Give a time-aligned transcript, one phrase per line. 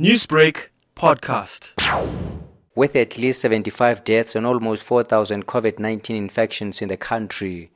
[0.00, 1.70] Newsbreak podcast.
[2.74, 7.70] With at least 75 deaths and almost 4,000 COVID 19 infections in the country,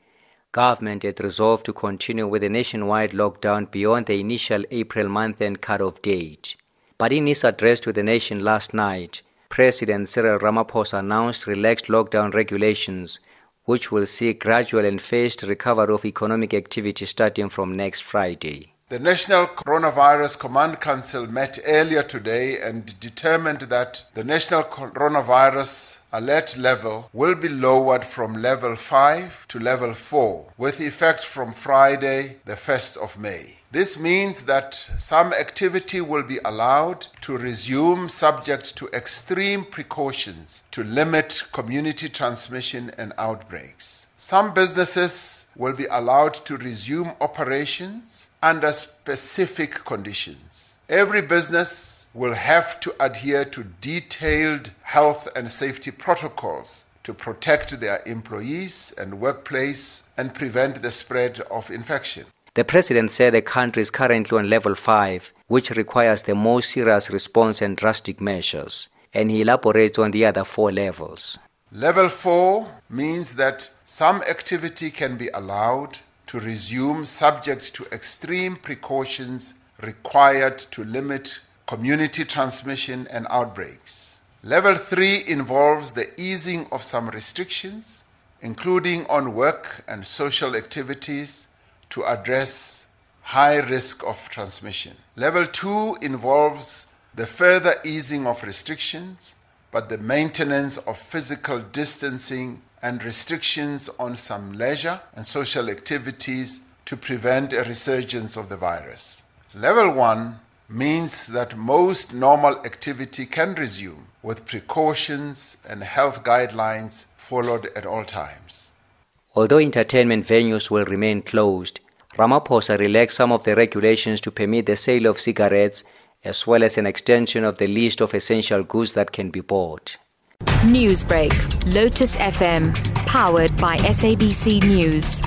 [0.51, 5.61] government had resolved to continue with a nationwide lockdown beyond the initial April month end
[5.61, 6.57] cutoff date.
[6.99, 12.35] But in his address to the nation last night, President Cyril Ramaphosa announced relaxed lockdown
[12.35, 13.21] regulations,
[13.63, 18.73] which will see gradual and phased recovery of economic activity starting from next Friday.
[18.91, 26.57] The National Coronavirus Command Council met earlier today and determined that the national coronavirus alert
[26.57, 32.55] level will be lowered from level 5 to level 4 with effect from Friday, the
[32.55, 33.58] 1st of May.
[33.71, 40.83] This means that some activity will be allowed to resume subject to extreme precautions to
[40.83, 44.09] limit community transmission and outbreaks.
[44.17, 50.77] Some businesses will be allowed to resume operations under specific conditions.
[50.89, 58.03] Every business will have to adhere to detailed health and safety protocols to protect their
[58.07, 62.25] employees and workplace and prevent the spread of infection.
[62.59, 67.09] The president said the country is currently on level 5, which requires the most serious
[67.09, 71.39] response and drastic measures, and he elaborates on the other four levels.
[71.71, 79.55] Level 4 means that some activity can be allowed to resume subject to extreme precautions
[79.81, 84.19] required to limit community transmission and outbreaks.
[84.43, 88.03] Level 3 involves the easing of some restrictions,
[88.41, 91.47] including on work and social activities,
[91.91, 92.87] to address
[93.23, 94.97] high risk of transmission.
[95.17, 99.37] Level 2 involves the further easing of restrictions,
[99.71, 106.97] but the maintenance of physical distancing and restrictions on some leisure and social activities to
[106.97, 109.25] prevent a resurgence of the virus.
[109.55, 117.71] Level 1 means that most normal activity can resume with precautions and health guidelines followed
[117.75, 118.73] at all times.
[119.39, 121.79] Although entertainment venues will remain closed,
[122.17, 125.85] Ramaphosa relaxed some of the regulations to permit the sale of cigarettes
[126.25, 129.97] as well as an extension of the list of essential goods that can be bought.
[130.65, 131.33] Newsbreak,
[131.73, 132.75] Lotus FM,
[133.07, 135.23] powered by SABC News.